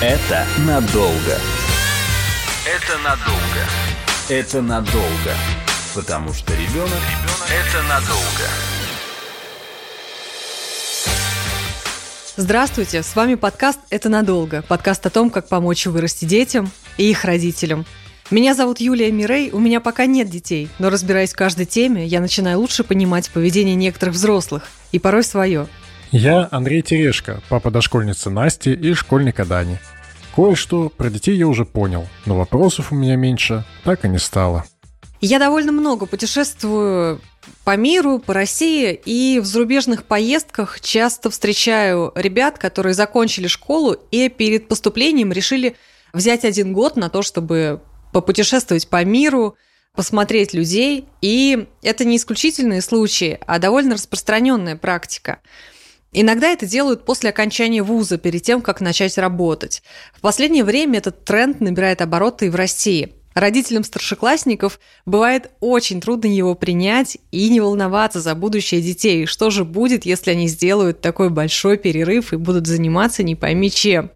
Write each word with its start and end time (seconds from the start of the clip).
Это 0.00 0.46
надолго. 0.64 1.38
Это 2.64 2.98
надолго. 3.02 3.64
Это 4.28 4.62
надолго. 4.62 5.34
Потому 5.92 6.32
что 6.32 6.52
ребенок, 6.52 6.68
ребенок 6.70 7.48
это 7.50 7.82
надолго. 7.88 8.48
Здравствуйте, 12.36 13.02
с 13.02 13.16
вами 13.16 13.34
подкаст 13.34 13.80
«Это 13.90 14.08
надолго». 14.08 14.62
Подкаст 14.62 15.04
о 15.06 15.10
том, 15.10 15.30
как 15.30 15.48
помочь 15.48 15.86
вырасти 15.86 16.26
детям 16.26 16.70
и 16.96 17.10
их 17.10 17.24
родителям. 17.24 17.84
Меня 18.30 18.54
зовут 18.54 18.78
Юлия 18.78 19.10
Мирей, 19.10 19.50
у 19.50 19.58
меня 19.58 19.80
пока 19.80 20.06
нет 20.06 20.30
детей, 20.30 20.68
но 20.78 20.90
разбираясь 20.90 21.32
в 21.32 21.36
каждой 21.36 21.66
теме, 21.66 22.06
я 22.06 22.20
начинаю 22.20 22.60
лучше 22.60 22.84
понимать 22.84 23.30
поведение 23.30 23.74
некоторых 23.74 24.14
взрослых, 24.14 24.68
и 24.92 25.00
порой 25.00 25.24
свое. 25.24 25.66
Я 26.10 26.48
Андрей 26.50 26.80
Терешко, 26.80 27.42
папа 27.50 27.70
дошкольницы 27.70 28.30
Насти 28.30 28.72
и 28.72 28.94
школьника 28.94 29.44
Дани. 29.44 29.78
Кое-что 30.34 30.88
про 30.88 31.10
детей 31.10 31.36
я 31.36 31.46
уже 31.46 31.66
понял, 31.66 32.06
но 32.24 32.34
вопросов 32.34 32.92
у 32.92 32.94
меня 32.94 33.16
меньше 33.16 33.66
так 33.84 34.06
и 34.06 34.08
не 34.08 34.18
стало. 34.18 34.64
Я 35.20 35.38
довольно 35.38 35.70
много 35.70 36.06
путешествую 36.06 37.20
по 37.64 37.76
миру, 37.76 38.20
по 38.20 38.32
России, 38.32 38.98
и 39.04 39.38
в 39.38 39.44
зарубежных 39.44 40.04
поездках 40.04 40.80
часто 40.80 41.28
встречаю 41.28 42.12
ребят, 42.14 42.56
которые 42.56 42.94
закончили 42.94 43.46
школу 43.46 43.92
и 44.10 44.30
перед 44.30 44.68
поступлением 44.68 45.30
решили 45.30 45.76
взять 46.14 46.46
один 46.46 46.72
год 46.72 46.96
на 46.96 47.10
то, 47.10 47.20
чтобы 47.20 47.82
попутешествовать 48.12 48.88
по 48.88 49.04
миру, 49.04 49.56
посмотреть 49.94 50.54
людей. 50.54 51.04
И 51.20 51.66
это 51.82 52.06
не 52.06 52.16
исключительные 52.16 52.80
случаи, 52.80 53.38
а 53.46 53.58
довольно 53.58 53.94
распространенная 53.94 54.76
практика. 54.76 55.40
Иногда 56.12 56.48
это 56.48 56.66
делают 56.66 57.04
после 57.04 57.30
окончания 57.30 57.82
вуза, 57.82 58.16
перед 58.16 58.42
тем, 58.42 58.62
как 58.62 58.80
начать 58.80 59.18
работать. 59.18 59.82
В 60.14 60.20
последнее 60.20 60.64
время 60.64 60.98
этот 60.98 61.24
тренд 61.24 61.60
набирает 61.60 62.00
обороты 62.00 62.46
и 62.46 62.50
в 62.50 62.54
России. 62.54 63.14
Родителям 63.34 63.84
старшеклассников 63.84 64.80
бывает 65.06 65.52
очень 65.60 66.00
трудно 66.00 66.26
его 66.26 66.54
принять 66.54 67.18
и 67.30 67.48
не 67.50 67.60
волноваться 67.60 68.20
за 68.20 68.34
будущее 68.34 68.80
детей. 68.80 69.26
Что 69.26 69.50
же 69.50 69.64
будет, 69.64 70.04
если 70.06 70.32
они 70.32 70.48
сделают 70.48 71.00
такой 71.00 71.30
большой 71.30 71.76
перерыв 71.76 72.32
и 72.32 72.36
будут 72.36 72.66
заниматься 72.66 73.22
не 73.22 73.36
пойми 73.36 73.70
чем? 73.70 74.10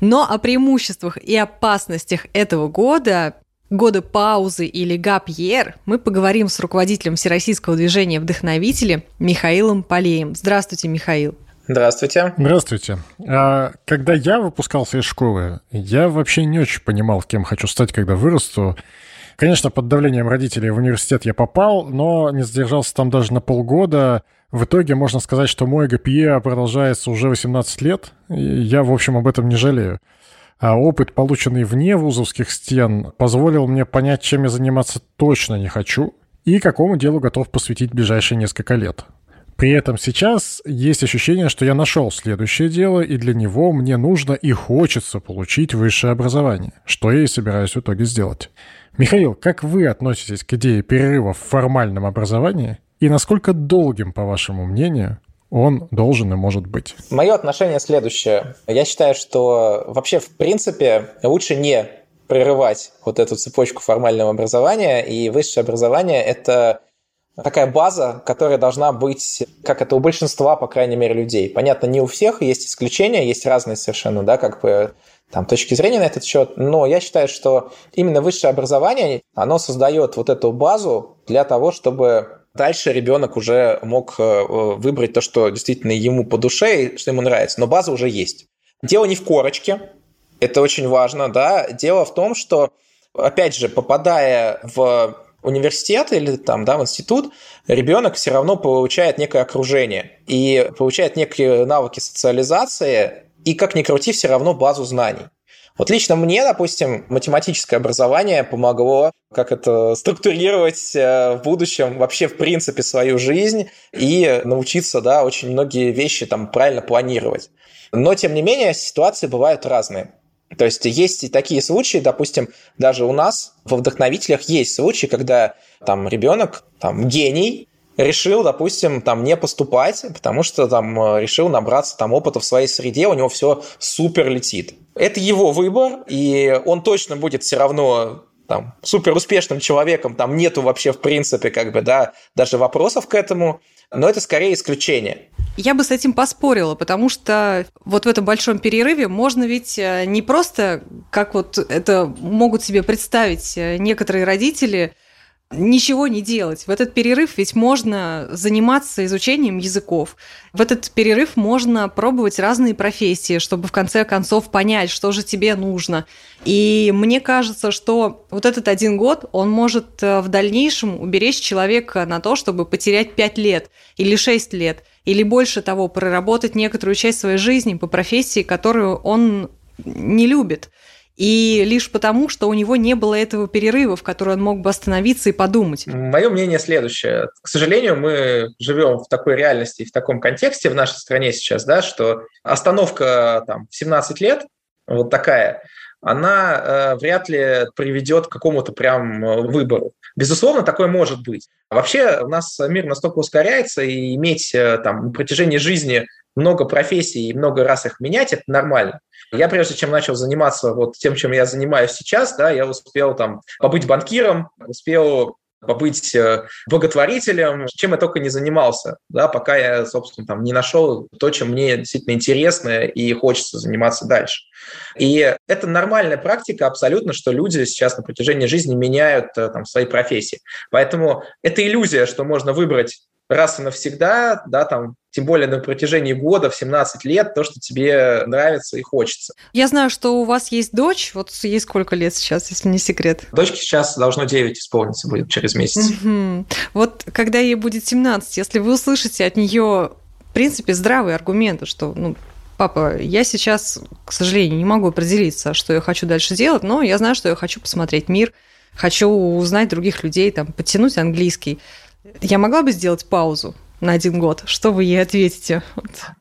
Но 0.00 0.24
о 0.28 0.38
преимуществах 0.38 1.18
и 1.18 1.36
опасностях 1.36 2.26
этого 2.32 2.68
года, 2.68 3.34
года 3.76 4.02
паузы 4.02 4.66
или 4.66 4.96
гапьер, 4.96 5.76
мы 5.84 5.98
поговорим 5.98 6.48
с 6.48 6.58
руководителем 6.60 7.16
Всероссийского 7.16 7.76
движения 7.76 8.20
«Вдохновители» 8.20 9.04
Михаилом 9.18 9.82
Полеем. 9.82 10.34
Здравствуйте, 10.34 10.88
Михаил. 10.88 11.34
Здравствуйте. 11.66 12.34
Здравствуйте. 12.36 12.98
А, 13.26 13.72
когда 13.86 14.12
я 14.12 14.40
выпускался 14.40 14.98
из 14.98 15.04
школы, 15.04 15.60
я 15.70 16.08
вообще 16.08 16.44
не 16.44 16.58
очень 16.58 16.82
понимал, 16.82 17.22
кем 17.22 17.44
хочу 17.44 17.66
стать, 17.66 17.92
когда 17.92 18.16
вырасту. 18.16 18.76
Конечно, 19.36 19.70
под 19.70 19.88
давлением 19.88 20.28
родителей 20.28 20.70
в 20.70 20.76
университет 20.76 21.24
я 21.24 21.34
попал, 21.34 21.84
но 21.86 22.30
не 22.30 22.42
задержался 22.42 22.94
там 22.94 23.10
даже 23.10 23.32
на 23.32 23.40
полгода. 23.40 24.22
В 24.52 24.64
итоге 24.64 24.94
можно 24.94 25.20
сказать, 25.20 25.48
что 25.48 25.66
мой 25.66 25.88
ГПЕ 25.88 26.38
продолжается 26.40 27.10
уже 27.10 27.28
18 27.28 27.82
лет, 27.82 28.12
и 28.28 28.40
я, 28.40 28.84
в 28.84 28.92
общем, 28.92 29.16
об 29.16 29.26
этом 29.26 29.48
не 29.48 29.56
жалею. 29.56 30.00
А 30.58 30.76
опыт, 30.76 31.12
полученный 31.12 31.64
вне 31.64 31.96
вузовских 31.96 32.50
стен, 32.50 33.12
позволил 33.18 33.66
мне 33.66 33.84
понять, 33.84 34.22
чем 34.22 34.44
я 34.44 34.48
заниматься 34.48 35.00
точно 35.16 35.56
не 35.56 35.68
хочу 35.68 36.14
и 36.44 36.58
какому 36.58 36.96
делу 36.96 37.20
готов 37.20 37.50
посвятить 37.50 37.92
ближайшие 37.92 38.38
несколько 38.38 38.74
лет. 38.74 39.04
При 39.56 39.70
этом 39.70 39.98
сейчас 39.98 40.60
есть 40.64 41.04
ощущение, 41.04 41.48
что 41.48 41.64
я 41.64 41.74
нашел 41.74 42.10
следующее 42.10 42.68
дело, 42.68 43.00
и 43.00 43.16
для 43.16 43.34
него 43.34 43.72
мне 43.72 43.96
нужно 43.96 44.32
и 44.32 44.50
хочется 44.50 45.20
получить 45.20 45.74
высшее 45.74 46.12
образование, 46.12 46.72
что 46.84 47.12
я 47.12 47.22
и 47.22 47.26
собираюсь 47.28 47.76
в 47.76 47.80
итоге 47.80 48.04
сделать. 48.04 48.50
Михаил, 48.98 49.34
как 49.34 49.62
вы 49.62 49.86
относитесь 49.86 50.44
к 50.44 50.54
идее 50.54 50.82
перерыва 50.82 51.34
в 51.34 51.38
формальном 51.38 52.04
образовании 52.04 52.78
и 52.98 53.08
насколько 53.08 53.52
долгим, 53.52 54.12
по 54.12 54.24
вашему 54.24 54.66
мнению, 54.66 55.18
он 55.54 55.86
должен 55.92 56.32
и 56.32 56.36
может 56.36 56.66
быть? 56.66 56.96
Мое 57.10 57.32
отношение 57.32 57.78
следующее. 57.78 58.56
Я 58.66 58.84
считаю, 58.84 59.14
что 59.14 59.84
вообще, 59.86 60.18
в 60.18 60.36
принципе, 60.36 61.12
лучше 61.22 61.54
не 61.54 61.88
прерывать 62.26 62.90
вот 63.04 63.20
эту 63.20 63.36
цепочку 63.36 63.80
формального 63.80 64.30
образования, 64.30 65.02
и 65.02 65.30
высшее 65.30 65.62
образование– 65.62 66.22
это 66.24 66.80
такая 67.40 67.68
база, 67.68 68.20
которая 68.26 68.58
должна 68.58 68.92
быть, 68.92 69.44
как 69.62 69.80
это 69.80 69.94
у 69.94 70.00
большинства, 70.00 70.56
по 70.56 70.66
крайней 70.66 70.96
мере, 70.96 71.14
людей. 71.14 71.48
Понятно, 71.50 71.86
не 71.86 72.00
у 72.00 72.06
всех, 72.06 72.42
есть 72.42 72.66
исключения, 72.66 73.26
есть 73.26 73.46
разные 73.46 73.76
совершенно, 73.76 74.24
да, 74.24 74.38
как 74.38 74.60
бы 74.60 74.94
там, 75.30 75.46
точки 75.46 75.74
зрения 75.74 76.00
на 76.00 76.06
этот 76.06 76.24
счет, 76.24 76.56
но 76.56 76.84
я 76.86 76.98
считаю, 76.98 77.28
что 77.28 77.72
именно 77.92 78.20
высшее 78.22 78.50
образование, 78.50 79.22
оно 79.34 79.58
создает 79.58 80.16
вот 80.16 80.30
эту 80.30 80.50
базу 80.52 81.18
для 81.26 81.44
того, 81.44 81.70
чтобы 81.70 82.43
Дальше 82.54 82.92
ребенок 82.92 83.36
уже 83.36 83.80
мог 83.82 84.14
э, 84.18 84.44
выбрать 84.48 85.12
то, 85.12 85.20
что 85.20 85.48
действительно 85.48 85.90
ему 85.90 86.24
по 86.24 86.38
душе 86.38 86.96
что 86.96 87.10
ему 87.10 87.20
нравится. 87.20 87.58
Но 87.58 87.66
база 87.66 87.90
уже 87.90 88.08
есть. 88.08 88.46
Дело 88.82 89.06
не 89.06 89.16
в 89.16 89.24
корочке, 89.24 89.90
это 90.40 90.60
очень 90.60 90.86
важно, 90.86 91.32
да. 91.32 91.68
Дело 91.70 92.04
в 92.04 92.14
том, 92.14 92.34
что, 92.34 92.70
опять 93.12 93.56
же, 93.56 93.68
попадая 93.68 94.60
в 94.62 95.16
университет 95.42 96.12
или 96.12 96.36
там, 96.36 96.64
да, 96.64 96.78
в 96.78 96.82
институт, 96.82 97.32
ребенок 97.66 98.14
все 98.14 98.30
равно 98.30 98.56
получает 98.56 99.18
некое 99.18 99.42
окружение 99.42 100.20
и 100.26 100.70
получает 100.76 101.16
некие 101.16 101.66
навыки 101.66 102.00
социализации, 102.00 103.24
и 103.44 103.54
как 103.54 103.74
ни 103.74 103.82
крути, 103.82 104.12
все 104.12 104.28
равно 104.28 104.54
базу 104.54 104.84
знаний. 104.84 105.26
Вот 105.76 105.90
лично 105.90 106.14
мне, 106.14 106.44
допустим, 106.44 107.04
математическое 107.08 107.76
образование 107.76 108.44
помогло 108.44 109.10
как 109.34 109.52
это 109.52 109.94
структурировать 109.96 110.94
э, 110.94 111.36
в 111.36 111.42
будущем 111.42 111.98
вообще 111.98 112.28
в 112.28 112.36
принципе 112.36 112.82
свою 112.82 113.18
жизнь 113.18 113.68
и 113.92 114.40
научиться, 114.44 115.00
да, 115.00 115.24
очень 115.24 115.50
многие 115.50 115.90
вещи 115.90 116.24
там 116.24 116.50
правильно 116.50 116.80
планировать. 116.80 117.50
Но, 117.92 118.14
тем 118.14 118.32
не 118.32 118.42
менее, 118.42 118.72
ситуации 118.72 119.26
бывают 119.26 119.66
разные. 119.66 120.14
То 120.56 120.64
есть 120.64 120.84
есть 120.84 121.24
и 121.24 121.28
такие 121.28 121.60
случаи, 121.60 121.98
допустим, 121.98 122.48
даже 122.78 123.04
у 123.04 123.12
нас 123.12 123.54
во 123.64 123.76
вдохновителях 123.76 124.42
есть 124.42 124.74
случаи, 124.74 125.06
когда 125.06 125.54
там 125.84 126.06
ребенок, 126.08 126.64
там 126.78 127.08
гений, 127.08 127.68
решил, 127.96 128.42
допустим, 128.42 129.02
там 129.02 129.24
не 129.24 129.36
поступать, 129.36 130.04
потому 130.12 130.42
что 130.42 130.66
там 130.68 131.00
э, 131.00 131.20
решил 131.20 131.48
набраться 131.48 131.96
там 131.96 132.12
опыта 132.12 132.40
в 132.40 132.44
своей 132.44 132.66
среде, 132.66 133.06
у 133.06 133.14
него 133.14 133.28
все 133.28 133.62
супер 133.78 134.28
летит. 134.28 134.74
Это 134.94 135.20
его 135.20 135.52
выбор, 135.52 136.04
и 136.08 136.60
он 136.64 136.82
точно 136.82 137.16
будет 137.16 137.42
все 137.42 137.56
равно 137.56 138.24
там, 138.46 138.74
супер 138.82 139.12
успешным 139.14 139.60
человеком, 139.60 140.14
там 140.14 140.36
нету 140.36 140.62
вообще 140.62 140.92
в 140.92 141.00
принципе 141.00 141.50
как 141.50 141.72
бы, 141.72 141.82
да, 141.82 142.12
даже 142.34 142.58
вопросов 142.58 143.08
к 143.08 143.14
этому, 143.14 143.60
но 143.92 144.08
это 144.08 144.20
скорее 144.20 144.54
исключение. 144.54 145.30
Я 145.56 145.74
бы 145.74 145.84
с 145.84 145.90
этим 145.90 146.12
поспорила, 146.12 146.74
потому 146.74 147.08
что 147.08 147.66
вот 147.84 148.06
в 148.06 148.08
этом 148.08 148.24
большом 148.24 148.58
перерыве 148.58 149.08
можно 149.08 149.44
ведь 149.44 149.78
э, 149.78 150.04
не 150.04 150.20
просто, 150.20 150.82
как 151.10 151.34
вот 151.34 151.58
это 151.58 152.06
могут 152.18 152.62
себе 152.62 152.82
представить 152.82 153.56
э, 153.56 153.76
некоторые 153.78 154.24
родители, 154.24 154.94
ничего 155.50 156.08
не 156.08 156.20
делать. 156.20 156.66
В 156.66 156.70
этот 156.70 156.94
перерыв 156.94 157.36
ведь 157.36 157.54
можно 157.54 158.28
заниматься 158.30 159.04
изучением 159.04 159.58
языков. 159.58 160.16
В 160.52 160.60
этот 160.60 160.90
перерыв 160.90 161.36
можно 161.36 161.88
пробовать 161.88 162.38
разные 162.38 162.74
профессии, 162.74 163.38
чтобы 163.38 163.68
в 163.68 163.72
конце 163.72 164.04
концов 164.04 164.50
понять, 164.50 164.90
что 164.90 165.12
же 165.12 165.22
тебе 165.22 165.54
нужно. 165.54 166.06
И 166.44 166.90
мне 166.94 167.20
кажется, 167.20 167.70
что 167.70 168.26
вот 168.30 168.46
этот 168.46 168.68
один 168.68 168.96
год, 168.96 169.26
он 169.32 169.50
может 169.50 170.02
э, 170.02 170.20
в 170.20 170.28
дальнейшем 170.28 171.00
уберечь 171.00 171.40
человека 171.40 172.04
на 172.06 172.20
то, 172.20 172.36
чтобы 172.36 172.66
потерять 172.66 173.14
5 173.14 173.38
лет 173.38 173.70
или 173.96 174.16
6 174.16 174.52
лет, 174.54 174.82
или 175.04 175.22
больше 175.22 175.62
того, 175.62 175.88
проработать 175.88 176.54
некоторую 176.54 176.94
часть 176.94 177.20
своей 177.20 177.38
жизни 177.38 177.74
по 177.74 177.86
профессии, 177.86 178.42
которую 178.42 178.96
он 178.96 179.50
не 179.84 180.26
любит. 180.26 180.70
И 181.16 181.62
лишь 181.64 181.90
потому, 181.90 182.28
что 182.28 182.48
у 182.48 182.54
него 182.54 182.74
не 182.76 182.94
было 182.94 183.14
этого 183.14 183.46
перерыва, 183.46 183.96
в 183.96 184.02
который 184.02 184.34
он 184.34 184.42
мог 184.42 184.60
бы 184.60 184.70
остановиться 184.70 185.28
и 185.28 185.32
подумать. 185.32 185.86
Мое 185.86 186.28
мнение 186.28 186.58
следующее. 186.58 187.28
К 187.40 187.48
сожалению, 187.48 187.96
мы 187.96 188.48
живем 188.58 188.98
в 188.98 189.08
такой 189.08 189.36
реальности 189.36 189.82
и 189.82 189.86
в 189.86 189.92
таком 189.92 190.20
контексте 190.20 190.70
в 190.70 190.74
нашей 190.74 190.96
стране 190.96 191.32
сейчас, 191.32 191.64
да, 191.64 191.82
что 191.82 192.22
остановка 192.42 193.44
там, 193.46 193.68
в 193.70 193.76
17 193.76 194.20
лет, 194.20 194.44
вот 194.86 195.10
такая, 195.10 195.62
она 196.04 196.54
э, 196.54 196.96
вряд 196.96 197.28
ли 197.28 197.66
приведет 197.74 198.26
к 198.26 198.30
какому-то 198.30 198.72
прям 198.72 199.24
э, 199.24 199.40
выбору. 199.42 199.92
Безусловно, 200.16 200.62
такое 200.62 200.86
может 200.86 201.22
быть. 201.22 201.48
Вообще 201.70 202.20
у 202.20 202.28
нас 202.28 202.58
мир 202.60 202.84
настолько 202.84 203.18
ускоряется, 203.18 203.82
и 203.82 204.14
иметь 204.14 204.54
э, 204.54 204.78
там, 204.84 205.06
на 205.06 205.12
протяжении 205.12 205.56
жизни 205.56 206.06
много 206.36 206.66
профессий 206.66 207.28
и 207.28 207.34
много 207.34 207.64
раз 207.64 207.86
их 207.86 208.00
менять– 208.00 208.32
это 208.34 208.42
нормально. 208.46 209.00
Я 209.32 209.48
прежде 209.48 209.74
чем 209.74 209.90
начал 209.90 210.14
заниматься 210.14 210.74
вот 210.74 210.96
тем, 210.96 211.14
чем 211.14 211.32
я 211.32 211.46
занимаюсь 211.46 211.92
сейчас, 211.92 212.36
да, 212.36 212.50
я 212.50 212.66
успел 212.66 213.14
там 213.14 213.40
побыть 213.58 213.86
банкиром, 213.86 214.50
успел 214.66 215.36
побыть 215.66 216.14
э, 216.14 216.46
благотворителем, 216.68 217.66
чем 217.66 217.92
я 217.92 217.96
только 217.96 218.20
не 218.20 218.28
занимался, 218.28 218.98
да, 219.08 219.28
пока 219.28 219.56
я, 219.56 219.86
собственно, 219.86 220.26
там 220.26 220.42
не 220.42 220.52
нашел 220.52 221.08
то, 221.18 221.30
чем 221.30 221.50
мне 221.50 221.76
действительно 221.76 222.14
интересно 222.14 222.84
и 222.84 223.12
хочется 223.12 223.58
заниматься 223.58 224.06
дальше. 224.06 224.42
И 224.98 225.36
это 225.46 225.66
нормальная 225.66 226.16
практика 226.16 226.66
абсолютно, 226.66 227.12
что 227.12 227.32
люди 227.32 227.64
сейчас 227.64 227.96
на 227.96 228.02
протяжении 228.02 228.46
жизни 228.46 228.74
меняют 228.74 229.36
э, 229.36 229.48
там, 229.48 229.64
свои 229.64 229.86
профессии. 229.86 230.40
Поэтому 230.70 231.22
это 231.42 231.66
иллюзия, 231.66 232.06
что 232.06 232.24
можно 232.24 232.52
выбрать 232.52 233.00
раз 233.28 233.58
и 233.58 233.62
навсегда, 233.62 234.42
да, 234.46 234.64
там, 234.64 234.96
тем 235.14 235.26
более 235.26 235.46
на 235.46 235.60
протяжении 235.60 236.12
года, 236.12 236.50
в 236.50 236.56
17 236.56 237.04
лет, 237.04 237.34
то, 237.34 237.44
что 237.44 237.60
тебе 237.60 238.24
нравится 238.26 238.76
и 238.76 238.82
хочется. 238.82 239.32
Я 239.52 239.68
знаю, 239.68 239.88
что 239.88 240.20
у 240.20 240.24
вас 240.24 240.48
есть 240.48 240.72
дочь, 240.72 241.12
вот 241.14 241.30
ей 241.44 241.60
сколько 241.60 241.94
лет 241.94 242.16
сейчас, 242.16 242.50
если 242.50 242.68
не 242.68 242.78
секрет? 242.78 243.22
Дочке 243.30 243.56
сейчас 243.56 243.96
должно 243.96 244.24
9 244.24 244.58
исполниться 244.58 245.06
будет 245.06 245.30
через 245.30 245.54
месяц. 245.54 245.90
Угу. 245.90 246.46
Вот 246.72 247.06
когда 247.12 247.38
ей 247.38 247.54
будет 247.54 247.86
17, 247.86 248.36
если 248.38 248.58
вы 248.58 248.74
услышите 248.74 249.24
от 249.24 249.36
нее, 249.36 249.92
в 250.30 250.34
принципе, 250.34 250.74
здравые 250.74 251.14
аргументы, 251.14 251.64
что, 251.64 251.92
ну, 251.94 252.16
папа, 252.56 252.96
я 252.98 253.22
сейчас, 253.22 253.78
к 254.04 254.10
сожалению, 254.10 254.58
не 254.58 254.64
могу 254.64 254.88
определиться, 254.88 255.54
что 255.54 255.72
я 255.72 255.80
хочу 255.80 256.06
дальше 256.06 256.34
делать, 256.34 256.64
но 256.64 256.82
я 256.82 256.98
знаю, 256.98 257.14
что 257.14 257.28
я 257.28 257.36
хочу 257.36 257.60
посмотреть 257.60 258.08
мир, 258.08 258.32
хочу 258.74 259.08
узнать 259.08 259.68
других 259.68 260.02
людей, 260.02 260.32
там, 260.32 260.48
подтянуть 260.48 260.98
английский. 260.98 261.60
Я 262.20 262.38
могла 262.38 262.62
бы 262.64 262.72
сделать 262.72 263.06
паузу 263.06 263.54
на 263.84 263.92
один 263.92 264.18
год? 264.18 264.42
Что 264.46 264.72
вы 264.72 264.84
ей 264.84 265.00
ответите? 265.00 265.62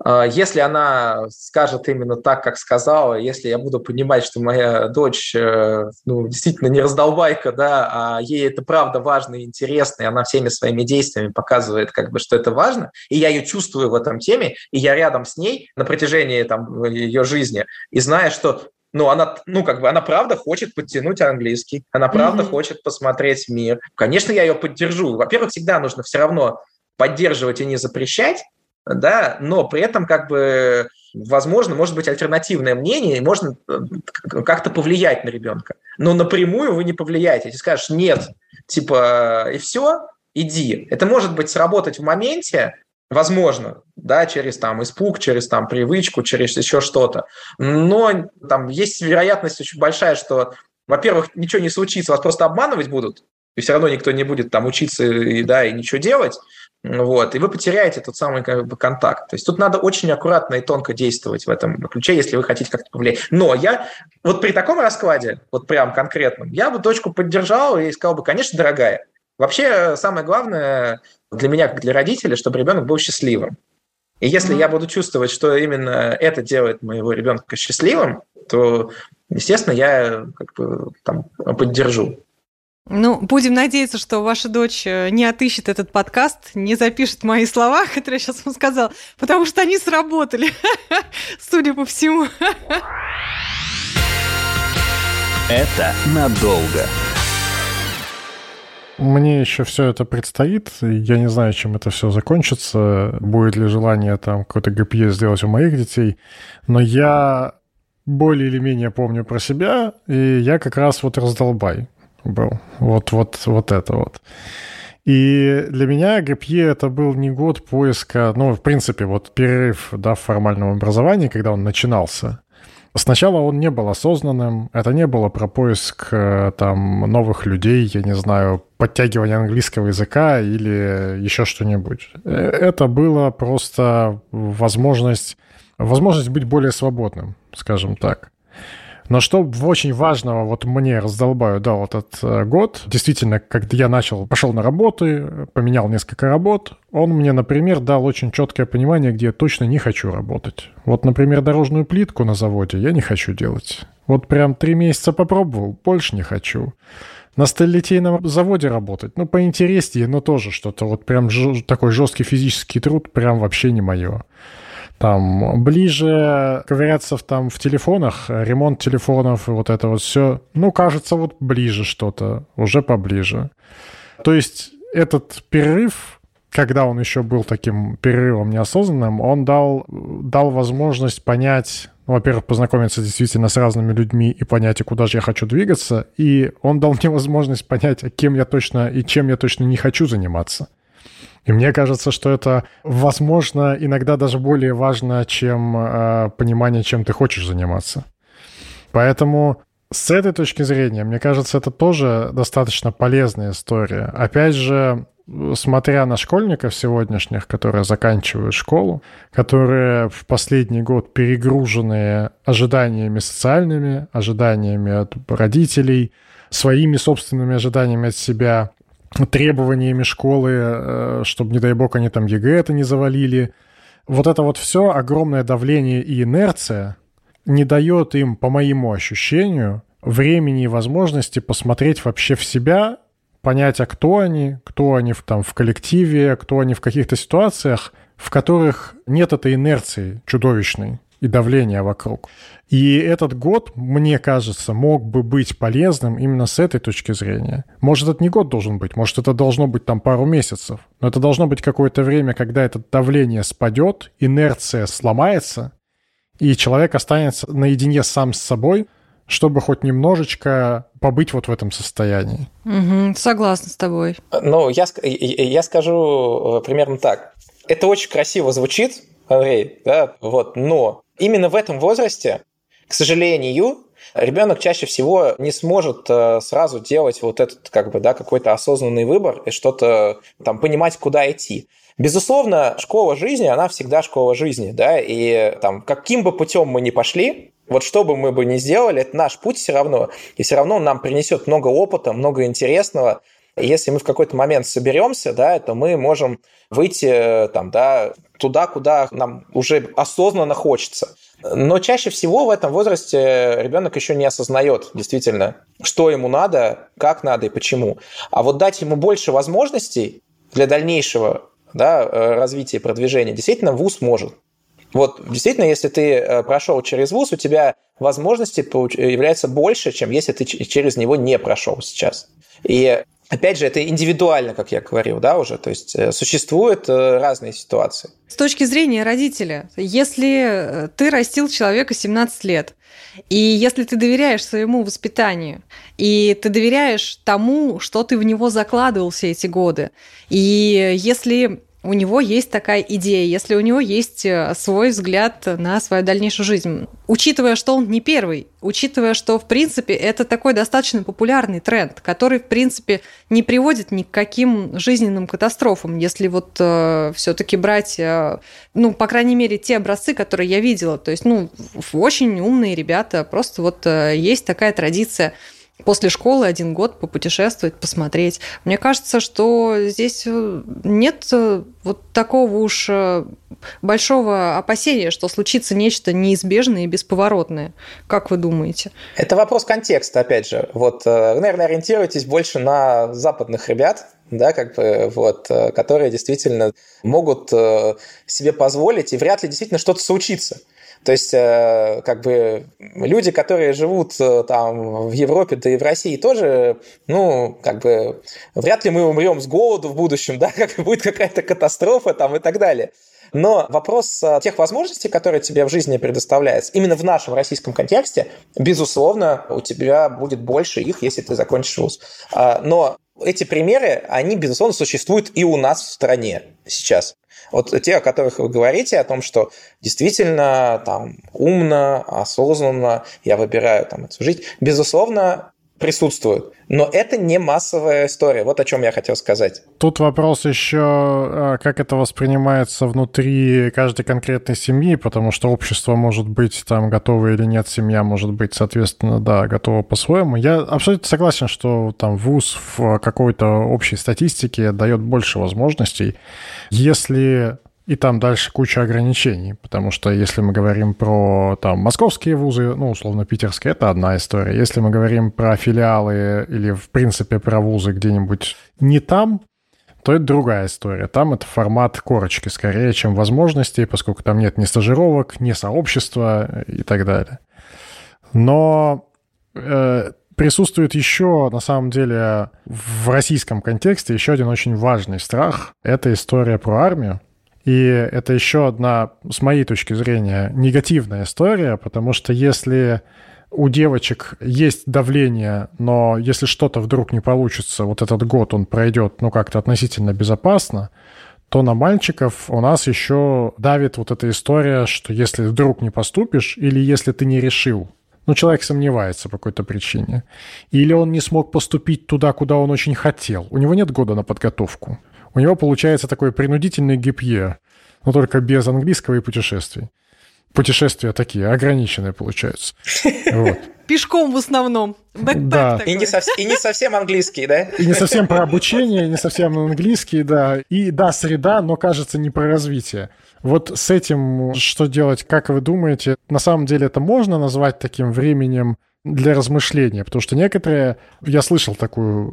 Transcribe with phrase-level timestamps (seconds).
[0.03, 5.33] А, если она скажет именно так, как сказала, если я буду понимать, что моя дочь
[5.33, 10.23] э, ну, действительно не раздолбайка, да, а ей это правда важно и интересно, и она
[10.23, 14.19] всеми своими действиями показывает, как бы, что это важно, и я ее чувствую в этом
[14.19, 18.63] теме, и я рядом с ней на протяжении там, ее жизни, и зная, что
[18.93, 22.49] ну, она, ну, как бы, она правда хочет подтянуть английский, она правда mm-hmm.
[22.49, 23.79] хочет посмотреть мир.
[23.95, 25.17] Конечно, я ее поддержу.
[25.17, 26.61] Во-первых, всегда нужно все равно
[26.97, 28.43] поддерживать и не запрещать,
[28.85, 33.79] да, но при этом как бы возможно, может быть альтернативное мнение, и можно э,
[34.43, 35.75] как-то повлиять на ребенка.
[35.97, 37.49] Но напрямую вы не повлияете.
[37.49, 38.29] Если скажешь «нет»,
[38.65, 40.87] типа «и все», иди.
[40.89, 42.73] Это может быть сработать в моменте,
[43.13, 47.25] Возможно, да, через там испуг, через там привычку, через еще что-то.
[47.59, 50.53] Но там есть вероятность очень большая, что,
[50.87, 53.23] во-первых, ничего не случится, вас просто обманывать будут,
[53.55, 56.35] и все равно никто не будет там учиться и, да, и ничего делать,
[56.83, 59.29] вот, и вы потеряете тот самый как бы, контакт.
[59.29, 62.69] То есть тут надо очень аккуратно и тонко действовать в этом ключе, если вы хотите
[62.69, 63.27] как-то повлиять.
[63.31, 63.87] Но я
[64.23, 68.57] вот при таком раскладе, вот прям конкретном, я бы дочку поддержал и сказал бы, конечно,
[68.57, 69.05] дорогая,
[69.37, 71.01] Вообще, самое главное
[71.31, 73.57] для меня, как для родителя, чтобы ребенок был счастливым.
[74.19, 74.59] И если mm-hmm.
[74.59, 78.91] я буду чувствовать, что именно это делает моего ребенка счастливым, то,
[79.29, 81.23] естественно, я как бы там
[81.57, 82.23] поддержу.
[82.89, 87.85] Ну, будем надеяться, что ваша дочь э, не отыщет этот подкаст, не запишет мои слова,
[87.93, 90.49] которые я сейчас вам сказал, потому что они сработали,
[91.39, 92.27] судя по всему.
[95.49, 96.85] Это надолго.
[98.97, 100.69] Мне еще все это предстоит.
[100.81, 103.17] Я не знаю, чем это все закончится.
[103.21, 106.17] Будет ли желание там какой-то ГПЕ сделать у моих детей.
[106.67, 107.55] Но я
[108.05, 111.87] более или менее помню про себя, и я как раз вот раздолбай
[112.23, 112.59] был.
[112.79, 114.21] Вот, вот, вот это вот.
[115.05, 120.15] И для меня ГПЕ это был не год поиска, ну, в принципе, вот перерыв да,
[120.15, 122.39] в формальном образовании, когда он начинался.
[122.95, 128.03] Сначала он не был осознанным, это не было про поиск э, там новых людей, я
[128.03, 132.11] не знаю, подтягивание английского языка или еще что-нибудь.
[132.23, 135.37] Э, это было просто возможность,
[135.79, 138.29] возможность быть более свободным, скажем так.
[139.09, 144.25] Но что очень важного вот мне раздолбаю дал этот э, год, действительно, когда я начал,
[144.27, 149.31] пошел на работы, поменял несколько работ, он мне, например, дал очень четкое понимание, где я
[149.31, 150.69] точно не хочу работать.
[150.85, 153.81] Вот, например, дорожную плитку на заводе я не хочу делать.
[154.07, 156.73] Вот прям три месяца попробовал, больше не хочу.
[157.35, 161.29] На сталелитейном заводе работать, ну, поинтереснее, но тоже что-то вот прям
[161.65, 164.23] такой жесткий физический труд прям вообще не мое.
[165.03, 170.71] Там ближе ковыряться в, там, в телефонах, ремонт телефонов и вот это вот все, ну,
[170.71, 173.49] кажется, вот ближе что-то, уже поближе.
[174.23, 181.21] То есть этот перерыв, когда он еще был таким перерывом неосознанным, он дал, дал возможность
[181.25, 185.45] понять, ну, во-первых, познакомиться действительно с разными людьми и понять, и куда же я хочу
[185.45, 189.75] двигаться, и он дал мне возможность понять, кем я точно и чем я точно не
[189.75, 190.69] хочу заниматься.
[191.45, 197.11] И мне кажется, что это, возможно, иногда даже более важно, чем э, понимание, чем ты
[197.13, 198.05] хочешь заниматься.
[198.91, 204.05] Поэтому с этой точки зрения, мне кажется, это тоже достаточно полезная история.
[204.05, 205.05] Опять же,
[205.55, 214.91] смотря на школьников сегодняшних, которые заканчивают школу, которые в последний год перегружены ожиданиями социальными, ожиданиями
[214.91, 216.11] от родителей,
[216.49, 218.71] своими собственными ожиданиями от себя,
[219.31, 223.53] требованиями школы, э, чтобы, не дай бог, они там ЕГЭ это не завалили.
[224.07, 226.97] Вот это вот все огромное давление и инерция
[227.45, 232.97] не дает им, по моему ощущению, времени и возможности посмотреть вообще в себя,
[233.41, 237.93] понять, а кто они, кто они в, там в коллективе, кто они в каких-то ситуациях,
[238.15, 240.99] в которых нет этой инерции чудовищной.
[241.23, 242.27] И давление вокруг.
[242.67, 247.63] И этот год, мне кажется, мог бы быть полезным именно с этой точки зрения.
[247.79, 251.21] Может, это не год должен быть, может, это должно быть там пару месяцев, но это
[251.21, 255.71] должно быть какое-то время, когда это давление спадет, инерция сломается,
[256.39, 258.87] и человек останется наедине сам с собой,
[259.25, 262.49] чтобы хоть немножечко побыть вот в этом состоянии.
[262.65, 264.17] Угу, согласна с тобой.
[264.41, 267.33] Ну, я, я скажу э, примерно так.
[267.69, 272.43] Это очень красиво звучит, Андрей, да, вот, но именно в этом возрасте,
[272.87, 278.13] к сожалению, ребенок чаще всего не сможет э, сразу делать вот этот, как бы, да,
[278.13, 281.67] какой-то осознанный выбор и что-то там понимать, куда идти.
[281.97, 286.89] Безусловно, школа жизни, она всегда школа жизни, да, и там каким бы путем мы ни
[286.89, 290.55] пошли, вот что бы мы бы ни сделали, это наш путь все равно, и все
[290.55, 293.21] равно он нам принесет много опыта, много интересного.
[293.55, 296.39] Если мы в какой-то момент соберемся, да, то мы можем
[296.71, 298.13] выйти там, да,
[298.43, 301.15] туда, куда нам уже осознанно хочется.
[301.41, 307.23] Но чаще всего в этом возрасте ребенок еще не осознает действительно, что ему надо, как
[307.23, 307.99] надо и почему.
[308.31, 314.01] А вот дать ему больше возможностей для дальнейшего да, э, развития и продвижения, действительно ВУЗ
[314.01, 314.33] может.
[314.91, 320.33] Вот действительно, если ты э, прошел через ВУЗ, у тебя возможностей является больше, чем если
[320.33, 322.27] ты через него не прошел сейчас.
[322.63, 325.57] И Опять же, это индивидуально, как я говорил, да, уже.
[325.57, 328.11] То есть э, существуют разные ситуации.
[328.27, 332.75] С точки зрения родителя, если ты растил человека 17 лет,
[333.29, 335.63] и если ты доверяешь своему воспитанию,
[335.97, 339.89] и ты доверяешь тому, что ты в него закладывал все эти годы,
[340.29, 345.81] и если у него есть такая идея, если у него есть э, свой взгляд на
[345.81, 346.87] свою дальнейшую жизнь.
[347.07, 352.39] Учитывая, что он не первый, учитывая, что, в принципе, это такой достаточно популярный тренд, который,
[352.39, 358.37] в принципе, не приводит ни к каким жизненным катастрофам, если вот э, все-таки брать, э,
[358.73, 360.97] ну, по крайней мере, те образцы, которые я видела.
[360.97, 361.49] То есть, ну,
[361.91, 365.33] очень умные ребята, просто вот э, есть такая традиция
[365.83, 368.39] после школы один год попутешествовать, посмотреть.
[368.65, 373.25] Мне кажется, что здесь э, нет э, вот такого уж э,
[373.81, 377.73] большого опасения, что случится нечто неизбежное и бесповоротное.
[378.07, 378.91] Как вы думаете?
[379.15, 380.69] Это вопрос контекста, опять же.
[380.73, 386.73] Вот вы, наверное, ориентируетесь больше на западных ребят, да, как бы, вот, которые действительно
[387.03, 390.59] могут себе позволить, и вряд ли действительно что-то случится.
[391.05, 395.81] То есть, э, как бы, люди, которые живут э, там в Европе, да и в
[395.81, 398.21] России тоже, ну, как бы,
[398.55, 402.39] вряд ли мы умрем с голоду в будущем, да, как будет какая-то катастрофа там и
[402.39, 402.91] так далее.
[403.33, 408.27] Но вопрос э, тех возможностей, которые тебе в жизни предоставляются, именно в нашем российском контексте,
[408.55, 411.99] безусловно, у тебя будет больше их, если ты закончишь вуз.
[412.31, 417.15] А, но эти примеры, они, безусловно, существуют и у нас в стране сейчас.
[417.51, 419.51] Вот те, о которых вы говорите, о том, что
[419.81, 425.52] действительно там умно, осознанно я выбираю там эту жизнь, безусловно,
[425.83, 426.53] присутствуют.
[426.69, 428.45] Но это не массовая история.
[428.45, 429.63] Вот о чем я хотел сказать.
[429.79, 436.25] Тут вопрос еще, а, как это воспринимается внутри каждой конкретной семьи, потому что общество может
[436.25, 440.37] быть там готово или нет, семья может быть, соответственно, да, готова по-своему.
[440.37, 446.15] Я абсолютно согласен, что там ВУЗ в какой-то общей статистике дает больше возможностей.
[446.69, 452.75] Если и там дальше куча ограничений, потому что если мы говорим про там московские вузы,
[452.75, 454.57] ну, условно, питерские, это одна история.
[454.57, 459.41] Если мы говорим про филиалы или, в принципе, про вузы где-нибудь не там,
[460.03, 461.07] то это другая история.
[461.07, 466.83] Там это формат корочки скорее, чем возможностей, поскольку там нет ни стажировок, ни сообщества и
[466.83, 467.39] так далее.
[468.33, 469.09] Но
[469.55, 475.73] э, присутствует еще, на самом деле, в российском контексте еще один очень важный страх.
[475.83, 477.21] Это история про армию.
[477.65, 483.01] И это еще одна, с моей точки зрения, негативная история, потому что если
[483.51, 489.21] у девочек есть давление, но если что-то вдруг не получится, вот этот год он пройдет,
[489.21, 490.89] ну, как-то относительно безопасно,
[491.49, 496.57] то на мальчиков у нас еще давит вот эта история, что если вдруг не поступишь
[496.57, 497.89] или если ты не решил,
[498.25, 500.23] ну, человек сомневается по какой-то причине,
[500.71, 504.23] или он не смог поступить туда, куда он очень хотел, у него нет года на
[504.23, 504.97] подготовку,
[505.33, 507.59] у него получается такой принудительный гипье,
[508.05, 509.89] но только без английского и путешествий.
[510.53, 512.75] Путешествия такие, ограниченные получаются.
[513.31, 513.57] Вот.
[513.87, 514.95] Пешком в основном.
[515.13, 515.81] да.
[515.85, 516.23] И не, сов...
[516.37, 517.63] и не совсем английский, да?
[517.63, 520.59] И не совсем про обучение, не совсем английский, да.
[520.69, 523.09] И да, среда, но кажется не про развитие.
[523.41, 526.15] Вот с этим что делать, как вы думаете?
[526.29, 531.75] На самом деле это можно назвать таким временем для размышления, потому что некоторые, я слышал
[531.75, 532.31] такую,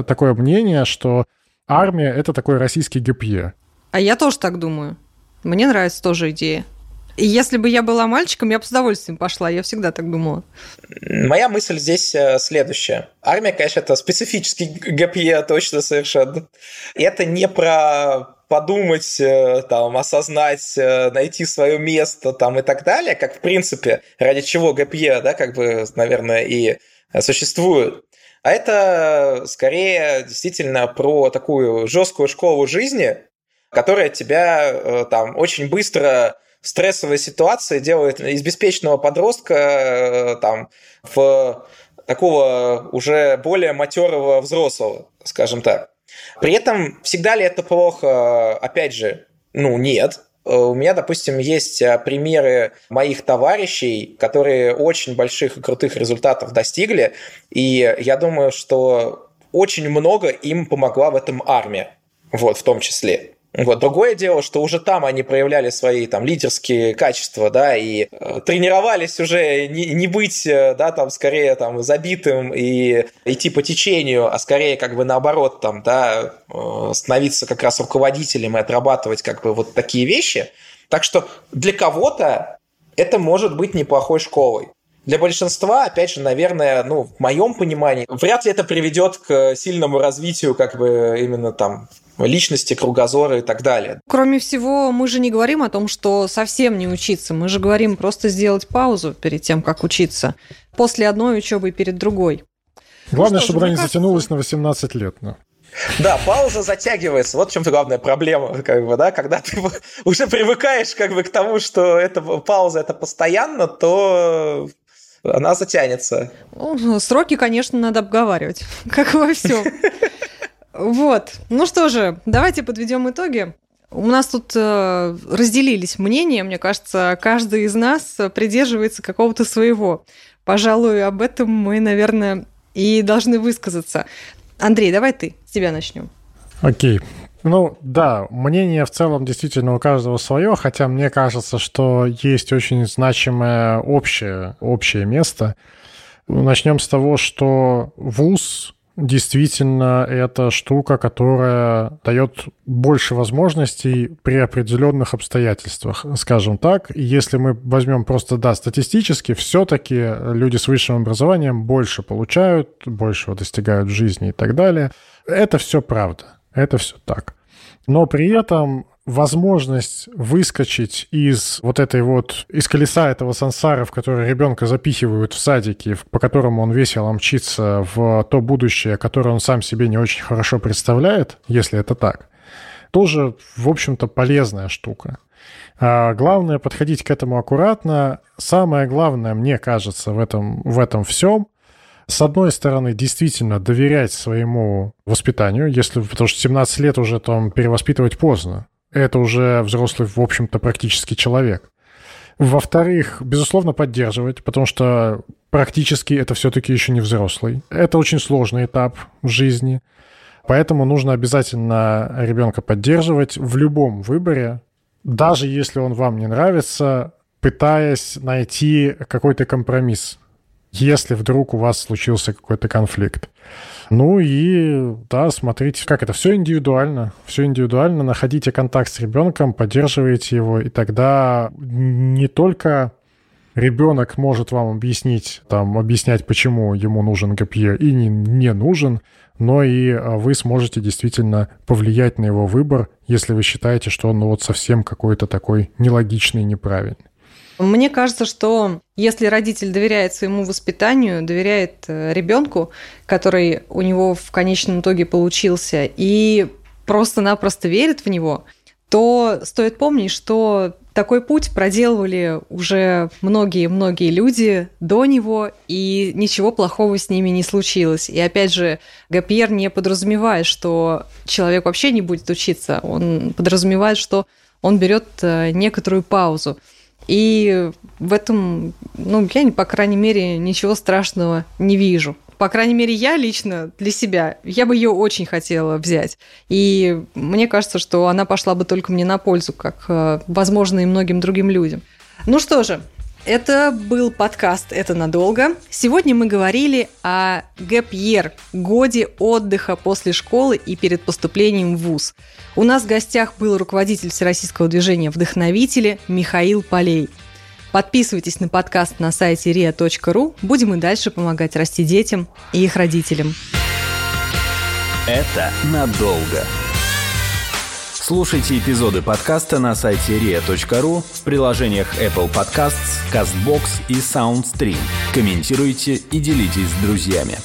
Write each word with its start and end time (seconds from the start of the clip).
э, 0.00 0.04
такое 0.06 0.34
мнение, 0.34 0.84
что 0.84 1.24
армия— 1.66 2.12
это 2.16 2.32
такой 2.32 2.58
российский 2.58 3.00
ГПЕ. 3.00 3.54
А 3.90 4.00
я 4.00 4.16
тоже 4.16 4.38
так 4.38 4.58
думаю. 4.58 4.96
Мне 5.42 5.66
нравится 5.66 6.02
тоже 6.02 6.30
идея. 6.30 6.64
Если 7.18 7.56
бы 7.56 7.68
я 7.68 7.82
была 7.82 8.06
мальчиком, 8.06 8.50
я 8.50 8.58
бы 8.58 8.64
с 8.64 8.68
удовольствием 8.68 9.16
пошла, 9.16 9.48
я 9.48 9.62
всегда 9.62 9.90
так 9.90 10.10
думала. 10.10 10.44
Моя 11.00 11.48
мысль 11.48 11.78
здесь 11.78 12.14
э, 12.14 12.38
следующая. 12.38 13.08
Армия, 13.22 13.52
конечно, 13.52 13.80
это 13.80 13.96
специфический 13.96 14.66
ГПЕ, 14.66 15.42
точно 15.42 15.80
совершенно. 15.80 16.46
И 16.94 17.02
это 17.02 17.24
не 17.24 17.48
про 17.48 18.36
подумать, 18.48 19.18
э, 19.18 19.62
там, 19.68 19.96
осознать, 19.96 20.76
э, 20.76 21.10
найти 21.10 21.46
свое 21.46 21.78
место 21.78 22.32
там, 22.34 22.58
и 22.58 22.62
так 22.62 22.84
далее, 22.84 23.14
как 23.14 23.36
в 23.36 23.40
принципе, 23.40 24.02
ради 24.18 24.42
чего 24.42 24.74
ГПЕ, 24.74 25.22
да, 25.22 25.32
как 25.32 25.54
бы, 25.54 25.86
наверное, 25.96 26.44
и 26.44 26.76
существует. 27.20 28.04
А 28.46 28.52
это 28.52 29.42
скорее 29.46 30.22
действительно 30.22 30.86
про 30.86 31.30
такую 31.30 31.88
жесткую 31.88 32.28
школу 32.28 32.64
жизни, 32.68 33.16
которая 33.70 34.08
тебя 34.08 35.04
там 35.10 35.36
очень 35.36 35.68
быстро 35.68 36.36
стрессовая 36.60 37.16
ситуация 37.16 37.80
делает 37.80 38.20
из 38.20 38.42
беспечного 38.42 38.98
подростка 38.98 39.54
э, 39.54 40.36
там, 40.36 40.68
в 41.02 41.66
такого 42.06 42.88
уже 42.92 43.36
более 43.38 43.72
матерого 43.72 44.40
взрослого, 44.40 45.08
скажем 45.24 45.60
так. 45.60 45.90
При 46.40 46.52
этом 46.52 47.00
всегда 47.02 47.34
ли 47.34 47.42
это 47.42 47.64
плохо? 47.64 48.56
Опять 48.58 48.94
же, 48.94 49.26
ну 49.54 49.76
нет. 49.76 50.20
У 50.46 50.74
меня, 50.74 50.94
допустим, 50.94 51.38
есть 51.38 51.82
э, 51.82 51.98
примеры 51.98 52.70
моих 52.88 53.22
товарищей, 53.22 54.16
которые 54.18 54.74
очень 54.76 55.16
больших 55.16 55.56
и 55.56 55.60
крутых 55.60 55.96
результатов 55.96 56.52
достигли, 56.52 57.14
и 57.50 57.96
я 57.98 58.16
думаю, 58.16 58.52
что 58.52 59.28
очень 59.50 59.88
много 59.90 60.28
им 60.28 60.66
помогла 60.66 61.10
в 61.10 61.16
этом 61.16 61.42
армия, 61.46 61.96
вот, 62.30 62.58
в 62.58 62.62
том 62.62 62.78
числе. 62.78 63.35
Вот. 63.56 63.78
Другое 63.78 64.14
дело, 64.14 64.42
что 64.42 64.62
уже 64.62 64.78
там 64.78 65.04
они 65.06 65.22
проявляли 65.22 65.70
свои 65.70 66.06
там 66.06 66.26
лидерские 66.26 66.94
качества, 66.94 67.50
да, 67.50 67.74
и 67.74 68.06
э, 68.10 68.40
тренировались 68.44 69.18
уже 69.18 69.66
не, 69.68 69.86
не 69.94 70.06
быть, 70.06 70.46
э, 70.46 70.74
да, 70.74 70.92
там, 70.92 71.08
скорее 71.08 71.54
там 71.54 71.82
забитым 71.82 72.52
и 72.54 73.06
идти 73.24 73.48
по 73.48 73.62
течению, 73.62 74.32
а 74.32 74.38
скорее 74.38 74.76
как 74.76 74.94
бы 74.94 75.04
наоборот 75.04 75.62
там, 75.62 75.82
да, 75.82 76.34
э, 76.52 76.90
становиться 76.92 77.46
как 77.46 77.62
раз 77.62 77.80
руководителем 77.80 78.58
и 78.58 78.60
отрабатывать 78.60 79.22
как 79.22 79.42
бы 79.42 79.54
вот 79.54 79.72
такие 79.72 80.04
вещи. 80.04 80.50
Так 80.88 81.02
что 81.02 81.26
для 81.50 81.72
кого-то 81.72 82.58
это 82.96 83.18
может 83.18 83.56
быть 83.56 83.72
неплохой 83.72 84.20
школой. 84.20 84.68
Для 85.06 85.18
большинства, 85.18 85.84
опять 85.84 86.10
же, 86.10 86.20
наверное, 86.20 86.82
ну, 86.82 87.04
в 87.04 87.20
моем 87.20 87.54
понимании, 87.54 88.06
вряд 88.08 88.44
ли 88.44 88.50
это 88.50 88.64
приведет 88.64 89.16
к 89.18 89.54
сильному 89.54 89.98
развитию 89.98 90.54
как 90.54 90.76
бы 90.76 91.16
именно 91.20 91.52
там 91.52 91.88
личности, 92.18 92.74
кругозора 92.74 93.38
и 93.38 93.42
так 93.42 93.62
далее. 93.62 94.00
Кроме 94.08 94.38
всего, 94.38 94.92
мы 94.92 95.08
же 95.08 95.20
не 95.20 95.30
говорим 95.30 95.62
о 95.62 95.68
том, 95.68 95.88
что 95.88 96.28
совсем 96.28 96.78
не 96.78 96.88
учиться. 96.88 97.34
Мы 97.34 97.48
же 97.48 97.58
говорим 97.58 97.96
просто 97.96 98.28
сделать 98.28 98.68
паузу 98.68 99.12
перед 99.14 99.42
тем, 99.42 99.62
как 99.62 99.84
учиться. 99.84 100.34
После 100.76 101.08
одной 101.08 101.38
учебы 101.38 101.70
перед 101.70 101.98
другой. 101.98 102.44
Главное, 103.12 103.40
ну, 103.40 103.44
чтобы 103.44 103.60
она 103.60 103.70
не 103.70 103.76
затянулась 103.76 104.30
на 104.30 104.36
18 104.36 104.94
лет. 104.94 105.16
Ну. 105.20 105.36
Да, 105.98 106.18
пауза 106.24 106.62
затягивается. 106.62 107.36
Вот 107.36 107.50
в 107.50 107.52
чем 107.52 107.62
главная 107.62 107.98
проблема, 107.98 108.62
как 108.62 108.86
бы, 108.86 108.96
да, 108.96 109.10
когда 109.10 109.40
ты 109.40 109.60
уже 110.04 110.26
привыкаешь 110.26 110.94
как 110.94 111.14
бы 111.14 111.22
к 111.22 111.30
тому, 111.30 111.60
что 111.60 111.98
эта 111.98 112.20
пауза 112.20 112.80
это 112.80 112.94
постоянно, 112.94 113.66
то 113.66 114.68
она 115.22 115.54
затянется. 115.54 116.32
Ну, 116.54 116.98
сроки, 117.00 117.36
конечно, 117.36 117.78
надо 117.78 118.00
обговаривать, 118.00 118.62
как 118.90 119.14
во 119.14 119.32
всем. 119.34 119.64
Вот. 120.78 121.32
Ну 121.48 121.66
что 121.66 121.88
же, 121.88 122.18
давайте 122.26 122.62
подведем 122.62 123.08
итоги. 123.08 123.54
У 123.90 124.06
нас 124.06 124.26
тут 124.26 124.52
э, 124.54 125.16
разделились 125.30 125.98
мнения, 125.98 126.42
мне 126.42 126.58
кажется, 126.58 127.18
каждый 127.20 127.64
из 127.64 127.74
нас 127.74 128.16
придерживается 128.34 129.02
какого-то 129.02 129.44
своего. 129.44 130.04
Пожалуй, 130.44 131.04
об 131.04 131.22
этом 131.22 131.50
мы, 131.50 131.80
наверное, 131.80 132.46
и 132.74 133.02
должны 133.02 133.38
высказаться. 133.38 134.06
Андрей, 134.58 134.92
давай 134.92 135.12
ты, 135.12 135.34
с 135.46 135.52
тебя 135.52 135.72
начнем. 135.72 136.10
Окей. 136.62 137.00
Ну 137.42 137.78
да, 137.80 138.26
мнение 138.30 138.84
в 138.84 138.90
целом 138.90 139.24
действительно 139.24 139.76
у 139.76 139.78
каждого 139.78 140.16
свое, 140.16 140.56
хотя 140.56 140.88
мне 140.88 141.10
кажется, 141.10 141.58
что 141.58 142.06
есть 142.06 142.52
очень 142.52 142.84
значимое 142.86 143.78
общее, 143.78 144.56
общее 144.58 145.04
место. 145.04 145.54
Начнем 146.26 146.80
с 146.80 146.88
того, 146.88 147.16
что 147.16 147.92
ВУЗ 147.96 148.74
действительно 148.96 150.06
это 150.08 150.50
штука, 150.50 150.98
которая 150.98 151.98
дает 152.04 152.46
больше 152.64 153.14
возможностей 153.14 154.16
при 154.22 154.36
определенных 154.36 155.14
обстоятельствах, 155.14 156.04
скажем 156.16 156.58
так. 156.58 156.90
Если 156.94 157.36
мы 157.36 157.52
возьмем 157.52 158.04
просто, 158.04 158.36
да, 158.38 158.54
статистически, 158.54 159.34
все-таки 159.34 159.94
люди 160.32 160.56
с 160.56 160.68
высшим 160.68 160.96
образованием 160.96 161.64
больше 161.64 162.02
получают, 162.02 162.70
большего 162.86 163.36
достигают 163.36 163.88
в 163.88 163.92
жизни 163.92 164.30
и 164.30 164.32
так 164.32 164.54
далее. 164.54 164.90
Это 165.26 165.58
все 165.58 165.82
правда, 165.82 166.24
это 166.52 166.78
все 166.78 166.96
так. 167.04 167.34
Но 167.86 168.06
при 168.06 168.28
этом 168.30 168.86
возможность 169.06 170.08
выскочить 170.14 171.06
из 171.12 171.60
вот 171.62 171.78
этой 171.78 172.02
вот, 172.02 172.44
из 172.48 172.66
колеса 172.66 173.08
этого 173.08 173.32
сансара, 173.32 173.84
в 173.84 173.92
который 173.92 174.28
ребенка 174.28 174.66
запихивают 174.66 175.32
в 175.32 175.38
садике, 175.38 175.96
по 176.10 176.18
которому 176.18 176.62
он 176.62 176.72
весело 176.72 177.12
мчится 177.12 177.86
в 177.94 178.24
то 178.24 178.40
будущее, 178.40 178.96
которое 178.96 179.30
он 179.30 179.40
сам 179.40 179.62
себе 179.62 179.88
не 179.88 179.96
очень 179.96 180.22
хорошо 180.22 180.58
представляет, 180.58 181.38
если 181.46 181.78
это 181.78 181.94
так, 181.94 182.28
тоже, 182.90 183.36
в 183.56 183.68
общем-то, 183.68 184.08
полезная 184.08 184.68
штука. 184.68 185.18
А 185.78 186.14
главное 186.14 186.58
подходить 186.58 187.04
к 187.04 187.10
этому 187.10 187.38
аккуратно. 187.38 188.20
Самое 188.38 188.88
главное, 188.88 189.34
мне 189.34 189.58
кажется, 189.58 190.12
в 190.12 190.18
этом, 190.18 190.62
в 190.62 190.78
этом 190.78 191.04
всем 191.04 191.48
с 192.08 192.22
одной 192.22 192.52
стороны, 192.52 192.94
действительно 192.94 193.58
доверять 193.58 194.12
своему 194.12 194.94
воспитанию, 195.06 195.66
если, 195.66 196.00
потому 196.00 196.28
что 196.28 196.38
17 196.38 196.78
лет 196.78 196.98
уже 196.98 197.18
там 197.18 197.50
перевоспитывать 197.50 198.16
поздно 198.16 198.68
это 198.96 199.18
уже 199.18 199.62
взрослый, 199.62 200.08
в 200.08 200.18
общем-то, 200.18 200.58
практически 200.58 201.14
человек. 201.14 201.70
Во-вторых, 202.38 203.22
безусловно, 203.22 203.72
поддерживать, 203.72 204.42
потому 204.44 204.66
что 204.66 205.22
практически 205.50 206.14
это 206.14 206.34
все-таки 206.34 206.72
еще 206.72 206.92
не 206.92 207.00
взрослый. 207.00 207.62
Это 207.70 207.98
очень 207.98 208.18
сложный 208.18 208.66
этап 208.66 208.98
в 209.22 209.28
жизни. 209.28 209.80
Поэтому 210.46 210.84
нужно 210.84 211.12
обязательно 211.12 212.14
ребенка 212.18 212.62
поддерживать 212.62 213.36
в 213.36 213.56
любом 213.56 214.02
выборе, 214.02 214.60
даже 215.02 215.46
если 215.46 215.80
он 215.80 215.94
вам 215.94 216.18
не 216.18 216.26
нравится, 216.26 217.14
пытаясь 217.40 218.16
найти 218.16 218.94
какой-то 219.08 219.44
компромисс, 219.44 220.18
если 220.72 221.14
вдруг 221.14 221.54
у 221.54 221.58
вас 221.58 221.80
случился 221.80 222.32
какой-то 222.32 222.68
конфликт. 222.68 223.28
Ну 223.90 224.18
и, 224.18 224.94
да, 225.08 225.30
смотрите, 225.30 225.86
как 225.86 226.02
это, 226.02 226.12
все 226.12 226.34
индивидуально, 226.34 227.12
все 227.24 227.44
индивидуально, 227.44 228.02
находите 228.02 228.52
контакт 228.52 228.90
с 228.90 229.00
ребенком, 229.00 229.52
поддерживайте 229.52 230.36
его, 230.36 230.60
и 230.60 230.68
тогда 230.68 231.50
не 231.56 232.26
только 232.26 232.92
ребенок 233.54 234.18
может 234.18 234.52
вам 234.52 234.76
объяснить, 234.76 235.42
там, 235.48 235.78
объяснять, 235.78 236.26
почему 236.26 236.74
ему 236.74 237.02
нужен 237.02 237.34
ГПЕ 237.34 237.76
и 237.76 237.92
не, 237.92 238.08
не 238.08 238.52
нужен, 238.52 239.00
но 239.38 239.62
и 239.62 239.90
а, 239.90 240.16
вы 240.16 240.34
сможете 240.34 240.80
действительно 240.80 241.48
повлиять 241.66 242.18
на 242.18 242.26
его 242.26 242.46
выбор, 242.46 242.88
если 243.06 243.32
вы 243.32 243.42
считаете, 243.42 243.90
что 243.90 244.08
он 244.08 244.20
ну, 244.20 244.28
вот 244.28 244.42
совсем 244.42 244.82
какой-то 244.82 245.26
такой 245.26 245.70
нелогичный, 245.78 246.44
неправильный. 246.44 246.96
Мне 247.58 247.90
кажется, 247.90 248.24
что 248.24 248.80
если 248.96 249.26
родитель 249.26 249.72
доверяет 249.72 250.14
своему 250.14 250.44
воспитанию, 250.44 251.22
доверяет 251.22 251.84
э, 251.88 252.12
ребенку, 252.12 252.70
который 253.06 253.62
у 253.68 253.82
него 253.82 254.14
в 254.14 254.30
конечном 254.30 254.80
итоге 254.80 255.06
получился, 255.06 255.88
и 255.96 256.48
просто-напросто 256.84 257.68
верит 257.68 258.00
в 258.00 258.08
него, 258.08 258.44
то 258.88 259.40
стоит 259.42 259.78
помнить, 259.78 260.10
что 260.10 260.76
такой 260.92 261.20
путь 261.20 261.50
проделывали 261.50 262.40
уже 262.48 263.10
многие-многие 263.20 264.10
люди 264.10 264.68
до 264.80 265.04
него, 265.04 265.50
и 265.68 266.12
ничего 266.14 266.52
плохого 266.52 266.96
с 266.96 267.10
ними 267.10 267.28
не 267.30 267.42
случилось. 267.42 268.08
И 268.08 268.18
опять 268.18 268.52
же, 268.52 268.78
Гапьер 269.10 269.50
не 269.50 269.68
подразумевает, 269.68 270.46
что 270.46 271.04
человек 271.26 271.66
вообще 271.66 271.90
не 271.90 272.00
будет 272.00 272.30
учиться. 272.30 272.80
Он 272.82 273.34
подразумевает, 273.36 273.98
что 273.98 274.26
он 274.62 274.78
берет 274.78 275.04
э, 275.20 275.50
некоторую 275.50 276.02
паузу. 276.02 276.56
И 277.06 277.70
в 277.98 278.12
этом, 278.12 278.74
ну, 278.96 279.28
я, 279.32 279.52
по 279.52 279.64
крайней 279.64 279.96
мере, 279.96 280.38
ничего 280.38 280.74
страшного 280.74 281.44
не 281.58 281.76
вижу. 281.76 282.16
По 282.38 282.48
крайней 282.50 282.74
мере, 282.74 282.92
я 282.92 283.16
лично 283.16 283.70
для 283.78 283.90
себя, 283.90 284.38
я 284.44 284.66
бы 284.66 284.74
ее 284.74 284.90
очень 284.90 285.24
хотела 285.24 285.78
взять. 285.78 286.18
И 286.50 287.02
мне 287.14 287.48
кажется, 287.48 287.78
что 287.78 288.08
она 288.08 288.26
пошла 288.26 288.54
бы 288.54 288.64
только 288.64 288.92
мне 288.92 289.06
на 289.06 289.16
пользу, 289.16 289.54
как, 289.54 289.86
э, 289.88 290.20
возможно, 290.26 290.80
и 290.80 290.86
многим 290.86 291.20
другим 291.20 291.48
людям. 291.48 291.80
Ну 292.26 292.38
что 292.38 292.62
же, 292.62 292.82
Это 293.26 293.72
был 293.72 294.12
подкаст 294.12 294.66
«Это 294.70 294.94
надолго». 294.94 295.56
Сегодня 295.68 296.14
мы 296.14 296.26
говорили 296.26 296.88
о 297.02 297.42
гэпьер, 297.58 298.32
годе 298.52 299.08
отдыха 299.18 299.74
после 299.74 300.12
школы 300.12 300.54
и 300.54 300.76
перед 300.76 301.02
поступлением 301.02 301.76
в 301.76 301.80
ВУЗ. 301.80 302.14
У 302.54 302.62
нас 302.62 302.84
в 302.84 302.86
гостях 302.86 303.32
был 303.40 303.58
руководитель 303.58 304.10
Всероссийского 304.10 304.68
движения 304.68 305.10
«Вдохновители» 305.10 305.98
Михаил 306.06 306.62
Полей. 306.62 307.08
Подписывайтесь 307.72 308.38
на 308.38 308.46
подкаст 308.46 309.00
на 309.00 309.10
сайте 309.10 309.50
ria.ru. 309.50 310.36
Будем 310.42 310.74
и 310.74 310.76
дальше 310.76 311.10
помогать 311.10 311.56
расти 311.56 311.82
детям 311.82 312.28
и 312.52 312.62
их 312.62 312.76
родителям. 312.76 313.34
Это 315.08 315.50
надолго. 315.64 316.44
Слушайте 318.08 318.56
эпизоды 318.56 319.02
подкаста 319.02 319.58
на 319.58 319.74
сайте 319.74 320.16
ria.ru 320.20 321.02
в 321.02 321.24
приложениях 321.24 321.92
Apple 322.00 322.32
Podcasts, 322.32 323.02
CastBox 323.12 323.62
и 323.88 323.94
SoundStream. 323.94 324.78
Комментируйте 325.12 325.96
и 325.96 326.20
делитесь 326.20 326.68
с 326.68 326.86
друзьями. 326.86 327.36